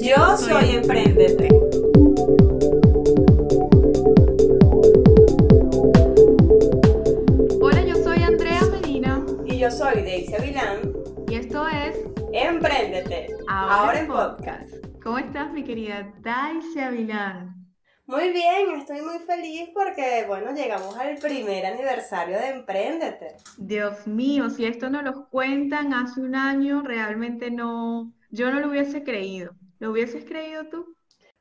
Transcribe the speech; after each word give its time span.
Yo 0.00 0.36
soy 0.36 0.76
Emprendete. 0.76 1.48
Hola, 7.60 7.82
yo 7.84 7.96
soy 7.96 8.22
Andrea 8.22 8.60
Medina. 8.70 9.26
Y 9.44 9.58
yo 9.58 9.70
soy 9.70 10.02
Daisy 10.02 10.34
Avilán. 10.34 10.92
Y 11.28 11.34
esto 11.34 11.66
es 11.66 11.98
Empréndete. 12.32 13.26
Ahora, 13.48 14.00
en 14.00 14.06
podcast. 14.06 14.70
¿Cómo 15.02 15.18
estás, 15.18 15.52
mi 15.52 15.64
querida 15.64 16.12
Daisy 16.20 16.78
Avilán? 16.78 17.56
Muy 18.06 18.32
bien, 18.32 18.78
estoy 18.78 19.02
muy 19.02 19.18
feliz 19.18 19.68
porque, 19.74 20.24
bueno, 20.28 20.54
llegamos 20.54 20.96
al 20.96 21.16
primer 21.16 21.66
aniversario 21.66 22.38
de 22.38 22.48
Emprendete. 22.50 23.36
Dios 23.58 24.06
mío, 24.06 24.48
si 24.48 24.64
esto 24.64 24.90
no 24.90 25.02
lo 25.02 25.28
cuentan 25.28 25.92
hace 25.92 26.20
un 26.20 26.36
año, 26.36 26.82
realmente 26.82 27.50
no, 27.50 28.14
yo 28.30 28.50
no 28.50 28.60
lo 28.60 28.68
hubiese 28.68 29.02
creído. 29.02 29.54
¿Lo 29.78 29.92
hubieses 29.92 30.24
creído 30.24 30.66
tú? 30.68 30.96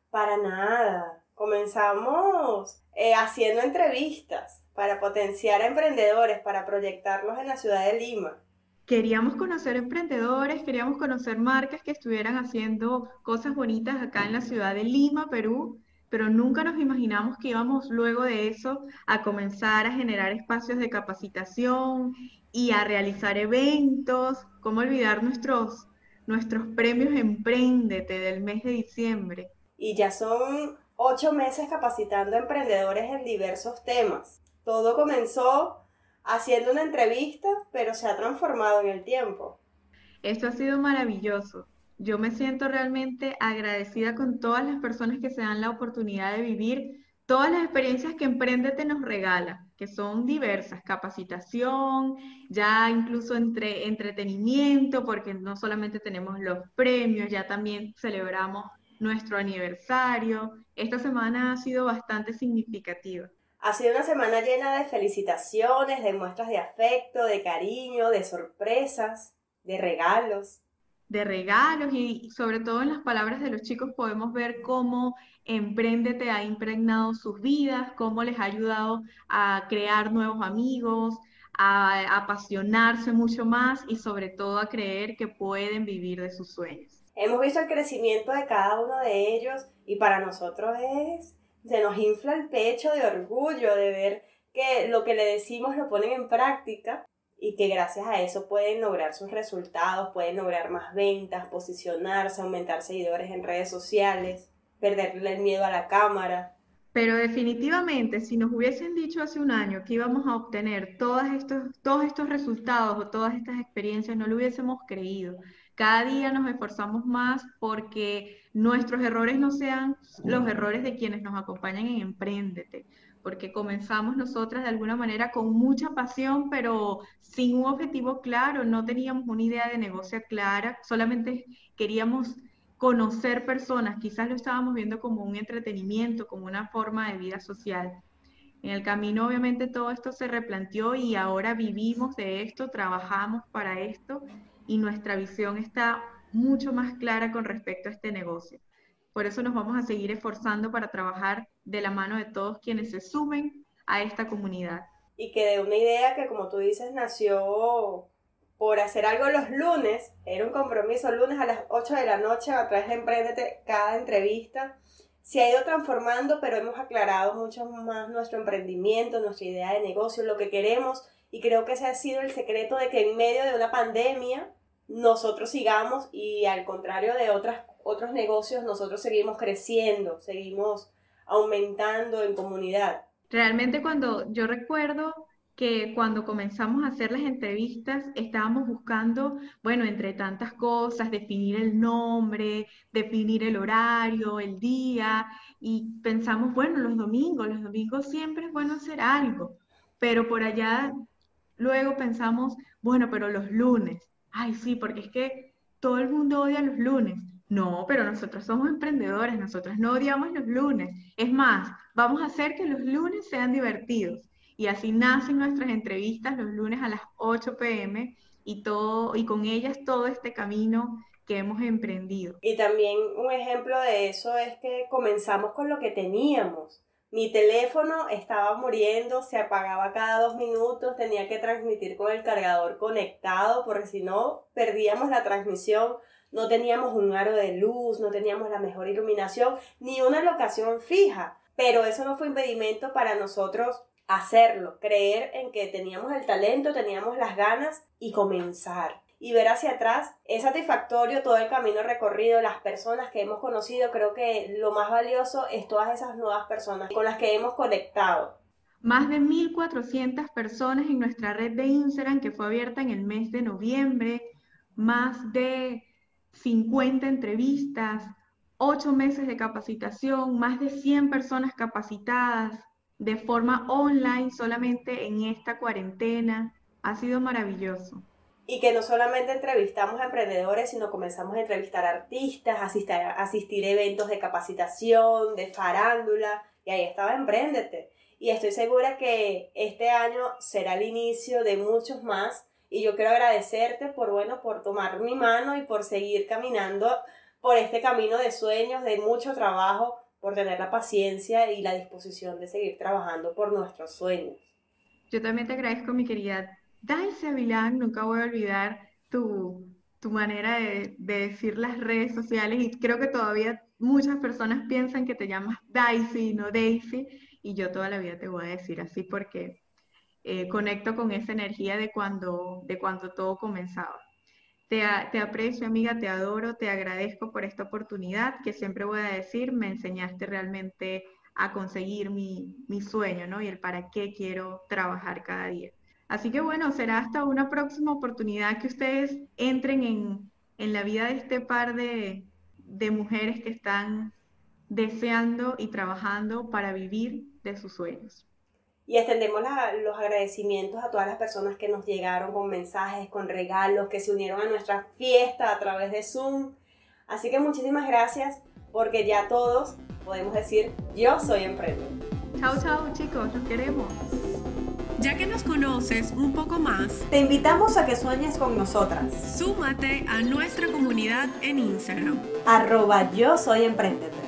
Para 0.09 0.37
nada. 0.37 1.23
Comenzamos 1.33 2.81
eh, 2.95 3.13
haciendo 3.13 3.61
entrevistas 3.61 4.63
para 4.73 4.99
potenciar 4.99 5.61
a 5.61 5.67
emprendedores, 5.67 6.39
para 6.39 6.65
proyectarlos 6.65 7.37
en 7.39 7.47
la 7.47 7.57
ciudad 7.57 7.85
de 7.85 7.99
Lima. 7.99 8.37
Queríamos 8.85 9.35
conocer 9.35 9.75
emprendedores, 9.75 10.63
queríamos 10.63 10.97
conocer 10.97 11.37
marcas 11.37 11.83
que 11.83 11.91
estuvieran 11.91 12.37
haciendo 12.37 13.09
cosas 13.21 13.53
bonitas 13.53 14.01
acá 14.01 14.25
en 14.25 14.33
la 14.33 14.41
ciudad 14.41 14.73
de 14.73 14.83
Lima, 14.83 15.29
Perú, 15.29 15.81
pero 16.09 16.29
nunca 16.29 16.63
nos 16.63 16.79
imaginamos 16.79 17.37
que 17.37 17.49
íbamos 17.49 17.89
luego 17.89 18.23
de 18.23 18.47
eso 18.47 18.85
a 19.05 19.23
comenzar 19.23 19.85
a 19.87 19.91
generar 19.91 20.31
espacios 20.31 20.79
de 20.79 20.89
capacitación 20.89 22.13
y 22.51 22.71
a 22.71 22.83
realizar 22.83 23.37
eventos. 23.37 24.37
¿Cómo 24.61 24.79
olvidar 24.79 25.21
nuestros 25.21 25.87
nuestros 26.27 26.67
premios 26.75 27.15
Emprendete 27.15 28.19
del 28.19 28.41
mes 28.41 28.63
de 28.63 28.71
diciembre. 28.71 29.51
Y 29.77 29.95
ya 29.95 30.11
son 30.11 30.77
ocho 30.95 31.31
meses 31.31 31.67
capacitando 31.69 32.35
a 32.35 32.39
emprendedores 32.39 33.05
en 33.05 33.23
diversos 33.23 33.83
temas. 33.83 34.41
Todo 34.63 34.95
comenzó 34.95 35.77
haciendo 36.23 36.71
una 36.71 36.83
entrevista, 36.83 37.47
pero 37.71 37.93
se 37.93 38.07
ha 38.07 38.17
transformado 38.17 38.81
en 38.81 38.89
el 38.89 39.03
tiempo. 39.03 39.59
Esto 40.21 40.47
ha 40.47 40.51
sido 40.51 40.79
maravilloso. 40.79 41.67
Yo 41.97 42.19
me 42.19 42.31
siento 42.31 42.67
realmente 42.67 43.37
agradecida 43.39 44.13
con 44.13 44.39
todas 44.39 44.65
las 44.65 44.81
personas 44.81 45.19
que 45.19 45.29
se 45.29 45.41
dan 45.41 45.61
la 45.61 45.69
oportunidad 45.69 46.35
de 46.35 46.43
vivir 46.43 47.05
todas 47.25 47.49
las 47.49 47.63
experiencias 47.63 48.15
que 48.15 48.25
Emprendete 48.25 48.85
nos 48.85 49.01
regala 49.01 49.66
que 49.77 49.87
son 49.87 50.25
diversas, 50.25 50.81
capacitación, 50.83 52.17
ya 52.49 52.89
incluso 52.89 53.35
entre 53.35 53.87
entretenimiento, 53.87 55.05
porque 55.05 55.33
no 55.33 55.55
solamente 55.55 55.99
tenemos 55.99 56.39
los 56.39 56.59
premios, 56.75 57.29
ya 57.29 57.45
también 57.45 57.93
celebramos 57.97 58.65
nuestro 58.99 59.37
aniversario. 59.37 60.51
Esta 60.75 60.99
semana 60.99 61.53
ha 61.53 61.57
sido 61.57 61.85
bastante 61.85 62.33
significativa. 62.33 63.29
Ha 63.59 63.73
sido 63.73 63.91
una 63.91 64.03
semana 64.03 64.41
llena 64.41 64.77
de 64.77 64.85
felicitaciones, 64.85 66.03
de 66.03 66.13
muestras 66.13 66.49
de 66.49 66.57
afecto, 66.57 67.23
de 67.25 67.43
cariño, 67.43 68.09
de 68.09 68.23
sorpresas, 68.23 69.35
de 69.63 69.77
regalos 69.77 70.61
de 71.09 71.23
regalos 71.23 71.93
y 71.93 72.29
sobre 72.31 72.59
todo 72.59 72.81
en 72.81 72.89
las 72.89 72.99
palabras 72.99 73.39
de 73.39 73.49
los 73.49 73.61
chicos 73.61 73.91
podemos 73.95 74.33
ver 74.33 74.61
cómo 74.61 75.15
Emprendete 75.47 76.29
ha 76.29 76.43
impregnado 76.43 77.13
sus 77.13 77.39
vidas, 77.41 77.93
cómo 77.93 78.21
les 78.23 78.37
ha 78.37 78.43
ayudado 78.43 79.01
a 79.29 79.63
crear 79.69 80.11
nuevos 80.11 80.45
amigos, 80.45 81.15
a, 81.57 82.17
apasionarse 82.17 83.13
mucho 83.13 83.45
más 83.45 83.81
y 83.87 83.95
sobre 83.95 84.27
todo 84.27 84.59
a 84.59 84.67
creer 84.67 85.15
que 85.15 85.29
pueden 85.29 85.85
vivir 85.85 86.21
de 86.21 86.31
sus 86.31 86.53
sueños. 86.53 86.91
Hemos 87.15 87.39
visto 87.39 87.61
el 87.61 87.67
crecimiento 87.67 88.33
de 88.33 88.45
cada 88.45 88.79
uno 88.79 88.99
de 88.99 89.35
ellos 89.35 89.65
y 89.85 89.95
para 89.95 90.19
nosotros 90.19 90.77
es, 90.79 91.35
se 91.65 91.81
nos 91.81 91.97
infla 91.97 92.35
el 92.35 92.49
pecho 92.49 92.91
de 92.91 93.05
orgullo 93.05 93.73
de 93.73 93.89
ver 93.89 94.23
que 94.53 94.89
lo 94.89 95.05
que 95.05 95.15
le 95.15 95.23
decimos 95.23 95.77
lo 95.77 95.87
ponen 95.87 96.11
en 96.11 96.27
práctica 96.27 97.05
y 97.39 97.55
que 97.55 97.69
gracias 97.69 98.05
a 98.05 98.21
eso 98.21 98.49
pueden 98.49 98.81
lograr 98.81 99.13
sus 99.13 99.31
resultados, 99.31 100.09
pueden 100.13 100.35
lograr 100.35 100.69
más 100.71 100.93
ventas, 100.93 101.47
posicionarse, 101.47 102.41
aumentar 102.41 102.81
seguidores 102.81 103.31
en 103.31 103.43
redes 103.43 103.69
sociales, 103.69 104.51
perderle 104.79 105.35
el 105.35 105.41
miedo 105.41 105.65
a 105.65 105.71
la 105.71 105.87
cámara. 105.87 106.53
Pero 106.93 107.15
definitivamente, 107.15 108.21
si 108.21 108.37
nos 108.37 108.51
hubiesen 108.51 108.95
dicho 108.95 109.21
hace 109.21 109.39
un 109.39 109.51
año 109.51 109.83
que 109.85 109.93
íbamos 109.93 110.25
a 110.25 110.35
obtener 110.35 110.97
todos 110.97 111.25
estos, 111.25 111.79
todos 111.83 112.05
estos 112.05 112.27
resultados 112.27 112.97
o 112.97 113.09
todas 113.09 113.35
estas 113.35 113.59
experiencias, 113.59 114.17
no 114.17 114.25
lo 114.25 114.35
hubiésemos 114.35 114.79
creído. 114.87 115.37
Cada 115.75 116.05
día 116.05 116.31
nos 116.31 116.49
esforzamos 116.49 117.05
más 117.05 117.45
porque 117.59 118.39
nuestros 118.53 119.03
errores 119.03 119.37
no 119.37 119.51
sean 119.51 119.95
los 120.23 120.47
errores 120.47 120.81
de 120.81 120.95
quienes 120.95 121.21
nos 121.21 121.37
acompañan 121.37 121.85
en 121.85 122.01
Emprendete 122.01 122.87
porque 123.27 123.51
comenzamos 123.51 124.15
nosotras 124.15 124.63
de 124.63 124.69
alguna 124.69 124.95
manera 124.95 125.31
con 125.31 125.51
mucha 125.51 125.89
pasión, 125.89 126.49
pero 126.49 127.01
sin 127.19 127.57
un 127.57 127.65
objetivo 127.65 128.21
claro, 128.21 128.63
no 128.63 128.85
teníamos 128.85 129.27
una 129.27 129.43
idea 129.43 129.67
de 129.67 129.77
negocio 129.77 130.21
clara, 130.29 130.77
solamente 130.81 131.43
queríamos 131.75 132.37
conocer 132.77 133.45
personas, 133.45 133.99
quizás 133.99 134.29
lo 134.29 134.35
estábamos 134.35 134.73
viendo 134.73 134.99
como 134.99 135.23
un 135.23 135.35
entretenimiento, 135.35 136.27
como 136.27 136.45
una 136.45 136.67
forma 136.67 137.11
de 137.11 137.17
vida 137.17 137.39
social. 137.39 138.01
En 138.61 138.71
el 138.71 138.83
camino 138.83 139.27
obviamente 139.27 139.67
todo 139.67 139.91
esto 139.91 140.11
se 140.11 140.27
replanteó 140.27 140.95
y 140.95 141.15
ahora 141.15 141.53
vivimos 141.53 142.15
de 142.15 142.41
esto, 142.41 142.69
trabajamos 142.69 143.43
para 143.51 143.79
esto 143.79 144.23
y 144.67 144.77
nuestra 144.77 145.15
visión 145.15 145.57
está 145.57 146.03
mucho 146.33 146.73
más 146.73 146.95
clara 146.95 147.31
con 147.31 147.45
respecto 147.45 147.89
a 147.89 147.91
este 147.91 148.11
negocio. 148.11 148.59
Por 149.13 149.25
eso 149.25 149.41
nos 149.41 149.55
vamos 149.55 149.75
a 149.77 149.81
seguir 149.81 150.11
esforzando 150.11 150.69
para 150.69 150.91
trabajar 150.91 151.47
de 151.65 151.81
la 151.81 151.89
mano 151.89 152.17
de 152.17 152.25
todos 152.25 152.59
quienes 152.59 152.91
se 152.91 153.01
sumen 153.01 153.65
a 153.87 154.03
esta 154.03 154.27
comunidad. 154.27 154.81
Y 155.15 155.31
que 155.31 155.45
de 155.45 155.61
una 155.61 155.75
idea 155.75 156.15
que, 156.15 156.27
como 156.27 156.49
tú 156.49 156.57
dices, 156.57 156.93
nació 156.93 158.09
por 158.57 158.79
hacer 158.79 159.05
algo 159.05 159.29
los 159.29 159.49
lunes, 159.49 160.11
era 160.25 160.45
un 160.45 160.51
compromiso 160.51 161.11
lunes 161.11 161.39
a 161.39 161.45
las 161.45 161.59
8 161.69 161.95
de 161.95 162.05
la 162.05 162.17
noche 162.17 162.51
a 162.51 162.67
través 162.67 162.87
de 162.87 162.95
Emprendete 162.95 163.61
cada 163.65 163.97
entrevista. 163.97 164.77
Se 165.21 165.41
ha 165.41 165.49
ido 165.49 165.63
transformando, 165.63 166.39
pero 166.39 166.57
hemos 166.57 166.77
aclarado 166.79 167.35
mucho 167.35 167.65
más 167.65 168.09
nuestro 168.09 168.39
emprendimiento, 168.39 169.19
nuestra 169.19 169.47
idea 169.47 169.73
de 169.73 169.81
negocio, 169.81 170.23
lo 170.23 170.37
que 170.37 170.49
queremos. 170.49 171.07
Y 171.29 171.41
creo 171.41 171.65
que 171.65 171.73
ese 171.73 171.85
ha 171.85 171.93
sido 171.93 172.21
el 172.21 172.31
secreto 172.31 172.77
de 172.77 172.89
que 172.89 173.09
en 173.09 173.17
medio 173.17 173.43
de 173.43 173.53
una 173.53 173.69
pandemia 173.69 174.51
nosotros 174.87 175.51
sigamos 175.51 176.07
y 176.11 176.45
al 176.45 176.63
contrario 176.63 177.13
de 177.13 177.29
otras 177.29 177.65
otros 177.83 178.11
negocios 178.11 178.63
nosotros 178.63 179.01
seguimos 179.01 179.37
creciendo, 179.37 180.19
seguimos 180.19 180.91
aumentando 181.25 182.23
en 182.23 182.35
comunidad. 182.35 183.05
Realmente 183.29 183.81
cuando 183.81 184.29
yo 184.31 184.47
recuerdo 184.47 185.13
que 185.57 185.93
cuando 185.95 186.23
comenzamos 186.23 186.83
a 186.83 186.89
hacer 186.89 187.11
las 187.11 187.21
entrevistas 187.21 188.05
estábamos 188.13 188.67
buscando, 188.67 189.39
bueno, 189.63 189.85
entre 189.85 190.13
tantas 190.13 190.53
cosas, 190.53 191.09
definir 191.09 191.55
el 191.55 191.79
nombre, 191.79 192.67
definir 192.93 193.43
el 193.43 193.57
horario, 193.57 194.39
el 194.39 194.59
día, 194.59 195.25
y 195.59 195.99
pensamos, 196.03 196.53
bueno, 196.53 196.77
los 196.77 196.95
domingos, 196.95 197.47
los 197.47 197.63
domingos 197.63 198.07
siempre 198.07 198.45
es 198.45 198.53
bueno 198.53 198.75
hacer 198.75 199.01
algo, 199.01 199.57
pero 199.97 200.27
por 200.27 200.43
allá 200.43 200.93
luego 201.57 201.97
pensamos, 201.97 202.55
bueno, 202.83 203.09
pero 203.09 203.27
los 203.27 203.49
lunes, 203.49 204.03
ay 204.31 204.53
sí, 204.53 204.75
porque 204.75 204.99
es 204.99 205.09
que 205.09 205.55
todo 205.79 205.97
el 205.97 206.09
mundo 206.09 206.43
odia 206.43 206.61
los 206.61 206.77
lunes, 206.77 207.19
no, 207.49 207.85
pero 207.87 208.03
nosotros 208.03 208.43
somos 208.45 208.67
emprendedores, 208.69 209.39
nosotros 209.39 209.79
no 209.79 209.93
odiamos 209.93 210.31
los 210.33 210.45
lunes. 210.45 210.89
Es 211.15 211.31
más, 211.31 211.71
vamos 211.95 212.21
a 212.21 212.25
hacer 212.25 212.55
que 212.55 212.67
los 212.67 212.81
lunes 212.81 213.27
sean 213.29 213.53
divertidos. 213.53 214.29
Y 214.57 214.67
así 214.67 214.91
nacen 214.91 215.37
nuestras 215.37 215.69
entrevistas 215.69 216.37
los 216.37 216.47
lunes 216.47 216.81
a 216.81 216.89
las 216.89 217.01
8 217.17 217.55
pm 217.57 218.17
y, 218.43 218.63
todo, 218.63 219.15
y 219.15 219.25
con 219.25 219.45
ellas 219.45 219.77
todo 219.85 220.07
este 220.07 220.33
camino 220.33 221.03
que 221.25 221.37
hemos 221.37 221.61
emprendido. 221.61 222.37
Y 222.41 222.57
también 222.57 222.97
un 223.15 223.31
ejemplo 223.31 223.79
de 223.81 224.09
eso 224.09 224.35
es 224.37 224.55
que 224.61 224.87
comenzamos 224.89 225.53
con 225.53 225.69
lo 225.69 225.79
que 225.79 225.91
teníamos. 225.91 226.83
Mi 227.11 227.31
teléfono 227.31 228.09
estaba 228.09 228.57
muriendo, 228.57 229.21
se 229.21 229.37
apagaba 229.37 229.93
cada 229.93 230.21
dos 230.21 230.35
minutos, 230.35 230.97
tenía 230.97 231.29
que 231.29 231.37
transmitir 231.37 231.95
con 231.95 232.11
el 232.11 232.23
cargador 232.23 232.77
conectado 232.77 233.63
porque 233.63 233.87
si 233.87 234.03
no 234.03 234.47
perdíamos 234.53 235.09
la 235.09 235.23
transmisión 235.23 235.97
no 236.31 236.47
teníamos 236.47 236.93
un 236.93 237.13
aro 237.15 237.33
de 237.33 237.53
luz, 237.53 237.99
no 237.99 238.11
teníamos 238.11 238.49
la 238.49 238.59
mejor 238.59 238.87
iluminación, 238.87 239.55
ni 239.79 240.01
una 240.01 240.21
locación 240.21 240.81
fija. 240.81 241.39
Pero 241.55 241.85
eso 241.85 242.05
no 242.05 242.17
fue 242.17 242.27
impedimento 242.27 242.93
para 242.93 243.15
nosotros 243.15 243.81
hacerlo, 244.07 244.79
creer 244.79 245.31
en 245.33 245.51
que 245.51 245.67
teníamos 245.67 246.11
el 246.13 246.25
talento, 246.25 246.73
teníamos 246.73 247.17
las 247.17 247.35
ganas 247.35 247.83
y 247.99 248.11
comenzar. 248.11 249.01
Y 249.19 249.33
ver 249.33 249.47
hacia 249.47 249.71
atrás 249.71 250.13
es 250.25 250.43
satisfactorio 250.43 251.23
todo 251.23 251.37
el 251.37 251.49
camino 251.49 251.81
recorrido, 251.81 252.41
las 252.41 252.61
personas 252.61 253.09
que 253.11 253.21
hemos 253.21 253.39
conocido. 253.39 253.89
Creo 253.91 254.13
que 254.13 254.55
lo 254.59 254.71
más 254.71 254.91
valioso 254.91 255.47
es 255.51 255.67
todas 255.67 255.93
esas 255.93 256.15
nuevas 256.15 256.45
personas 256.47 256.91
con 256.93 257.03
las 257.03 257.17
que 257.17 257.35
hemos 257.35 257.55
conectado. 257.55 258.37
Más 258.79 259.09
de 259.09 259.19
1.400 259.19 260.31
personas 260.33 260.85
en 260.85 260.99
nuestra 260.99 261.33
red 261.33 261.53
de 261.53 261.65
Instagram 261.65 262.19
que 262.19 262.31
fue 262.31 262.45
abierta 262.45 262.81
en 262.81 262.91
el 262.91 263.03
mes 263.03 263.31
de 263.31 263.41
noviembre, 263.41 264.21
más 264.75 265.33
de 265.33 265.83
50 266.33 267.07
entrevistas, 267.07 268.03
8 268.57 268.93
meses 268.93 269.25
de 269.25 269.35
capacitación, 269.35 270.37
más 270.37 270.59
de 270.59 270.69
100 270.69 271.09
personas 271.09 271.55
capacitadas 271.55 272.63
de 272.99 273.17
forma 273.17 273.65
online 273.69 274.31
solamente 274.31 275.05
en 275.05 275.23
esta 275.23 275.59
cuarentena. 275.59 276.53
Ha 276.83 276.95
sido 276.95 277.19
maravilloso. 277.19 278.01
Y 278.45 278.59
que 278.61 278.71
no 278.71 278.81
solamente 278.81 279.33
entrevistamos 279.33 279.99
a 279.99 280.05
emprendedores, 280.05 280.69
sino 280.69 280.89
comenzamos 280.89 281.35
a 281.35 281.41
entrevistar 281.41 281.85
artistas, 281.85 282.57
asistir, 282.61 282.95
asistir 282.95 283.65
a 283.65 283.69
eventos 283.69 284.07
de 284.07 284.19
capacitación, 284.19 285.35
de 285.35 285.47
farándula, 285.53 286.43
y 286.63 286.71
ahí 286.71 286.83
estaba 286.83 287.13
Emprendete. 287.13 287.91
Y 288.19 288.31
estoy 288.31 288.51
segura 288.51 288.97
que 288.97 289.51
este 289.53 289.89
año 289.89 290.23
será 290.39 290.73
el 290.75 290.83
inicio 290.83 291.43
de 291.43 291.57
muchos 291.57 292.03
más 292.03 292.47
y 292.69 292.83
yo 292.83 292.95
quiero 292.95 293.11
agradecerte 293.11 293.87
por, 293.87 294.11
bueno, 294.11 294.41
por 294.41 294.61
tomar 294.61 294.99
mi 294.99 295.15
mano 295.15 295.55
y 295.55 295.61
por 295.61 295.83
seguir 295.83 296.27
caminando 296.27 296.89
por 297.39 297.57
este 297.57 297.79
camino 297.79 298.17
de 298.17 298.31
sueños, 298.31 298.83
de 298.83 298.97
mucho 298.97 299.33
trabajo, 299.33 299.99
por 300.19 300.33
tener 300.33 300.59
la 300.59 300.71
paciencia 300.71 301.51
y 301.51 301.61
la 301.61 301.73
disposición 301.73 302.39
de 302.39 302.47
seguir 302.47 302.77
trabajando 302.77 303.33
por 303.33 303.53
nuestros 303.53 303.95
sueños. 303.95 304.35
Yo 305.09 305.21
también 305.21 305.47
te 305.47 305.53
agradezco, 305.53 305.93
mi 305.93 306.05
querida 306.05 306.57
Daisy 306.81 307.27
Avilán, 307.27 307.79
nunca 307.79 308.03
voy 308.03 308.21
a 308.21 308.25
olvidar 308.25 308.89
tu, 309.09 309.65
tu 309.99 310.11
manera 310.11 310.59
de, 310.59 310.95
de, 310.97 311.29
decir 311.29 311.57
las 311.57 311.79
redes 311.79 312.13
sociales 312.13 312.61
y 312.61 312.79
creo 312.79 312.99
que 312.99 313.07
todavía 313.07 313.63
muchas 313.79 314.17
personas 314.17 314.67
piensan 314.67 315.05
que 315.05 315.15
te 315.15 315.27
llamas 315.27 315.57
Daisy, 315.69 316.33
no 316.33 316.51
Daisy, 316.51 317.07
y 317.41 317.53
yo 317.53 317.71
toda 317.71 317.89
la 317.89 317.99
vida 317.99 318.17
te 318.17 318.27
voy 318.27 318.45
a 318.45 318.49
decir 318.49 318.81
así 318.81 319.03
porque 319.03 319.61
eh, 320.29 320.49
conecto 320.49 320.93
con 320.93 321.11
esa 321.13 321.31
energía 321.31 321.77
de 321.77 321.89
cuando, 321.89 322.61
de 322.65 322.77
cuando 322.77 323.13
todo 323.13 323.37
comenzaba. 323.37 323.97
Te, 324.67 324.83
aprecio, 324.83 325.65
amiga, 325.65 325.97
te 325.97 326.09
adoro, 326.09 326.55
te 326.55 326.69
agradezco 326.69 327.31
por 327.31 327.45
esta 327.45 327.63
oportunidad 327.63 328.41
que 328.43 328.51
siempre 328.51 328.83
voy 328.83 328.99
a 328.99 329.13
decir, 329.13 329.53
me 329.53 329.67
enseñaste 329.67 330.25
realmente 330.25 331.05
a 331.35 331.53
conseguir 331.53 332.09
mi, 332.09 332.53
sueño, 332.81 333.27
¿no? 333.27 333.41
Y 333.41 333.47
el 333.47 333.59
para 333.59 333.89
qué 333.91 334.13
quiero 334.13 334.63
trabajar 334.67 335.23
cada 335.23 335.47
día. 335.47 335.71
Así 336.09 336.31
que 336.31 336.41
bueno, 336.41 336.71
será 336.71 336.99
hasta 336.99 337.23
una 337.23 337.49
próxima 337.49 337.93
oportunidad 337.93 338.59
que 338.59 338.67
ustedes 338.67 339.17
entren 339.37 339.83
en, 339.83 340.31
en 340.57 340.73
la 340.73 340.83
vida 340.83 341.05
de 341.05 341.13
este 341.13 341.39
par 341.39 341.75
de, 341.75 342.25
de 342.57 342.91
mujeres 342.91 343.41
que 343.41 343.49
están 343.49 344.13
deseando 344.67 345.55
y 345.57 345.67
trabajando 345.67 346.49
para 346.49 346.73
vivir 346.73 347.23
de 347.43 347.55
sus 347.55 347.73
sueños. 347.73 348.26
Y 348.87 348.97
extendemos 348.97 349.41
los 349.83 349.97
agradecimientos 349.99 350.81
a 350.81 350.89
todas 350.89 351.07
las 351.07 351.17
personas 351.17 351.57
que 351.57 351.67
nos 351.67 351.85
llegaron 351.85 352.31
con 352.31 352.49
mensajes, 352.49 353.09
con 353.09 353.27
regalos, 353.27 353.89
que 353.89 353.99
se 353.99 354.13
unieron 354.13 354.39
a 354.39 354.45
nuestra 354.45 354.87
fiesta 354.97 355.51
a 355.51 355.59
través 355.59 355.91
de 355.91 356.01
Zoom. 356.03 356.53
Así 357.05 357.29
que 357.29 357.39
muchísimas 357.39 357.85
gracias 357.85 358.41
porque 358.71 359.05
ya 359.05 359.27
todos 359.27 359.75
podemos 360.05 360.33
decir 360.33 360.71
yo 360.95 361.19
soy 361.19 361.43
emprendedor. 361.43 361.89
Chao, 362.39 362.55
chao 362.61 362.93
chicos, 362.93 363.33
los 363.33 363.47
queremos. 363.47 363.91
Ya 364.99 365.17
que 365.17 365.27
nos 365.27 365.43
conoces 365.43 366.11
un 366.11 366.33
poco 366.33 366.57
más, 366.57 367.01
te 367.09 367.19
invitamos 367.19 367.77
a 367.77 367.85
que 367.85 367.95
sueñes 367.95 368.37
con 368.37 368.57
nosotras. 368.57 369.37
Súmate 369.37 370.05
a 370.07 370.21
nuestra 370.21 370.67
comunidad 370.67 371.27
en 371.41 371.59
Instagram. 371.59 372.19
Arroba 372.45 373.11
yo 373.11 373.37
soy 373.37 373.65
emprendedor. 373.65 374.26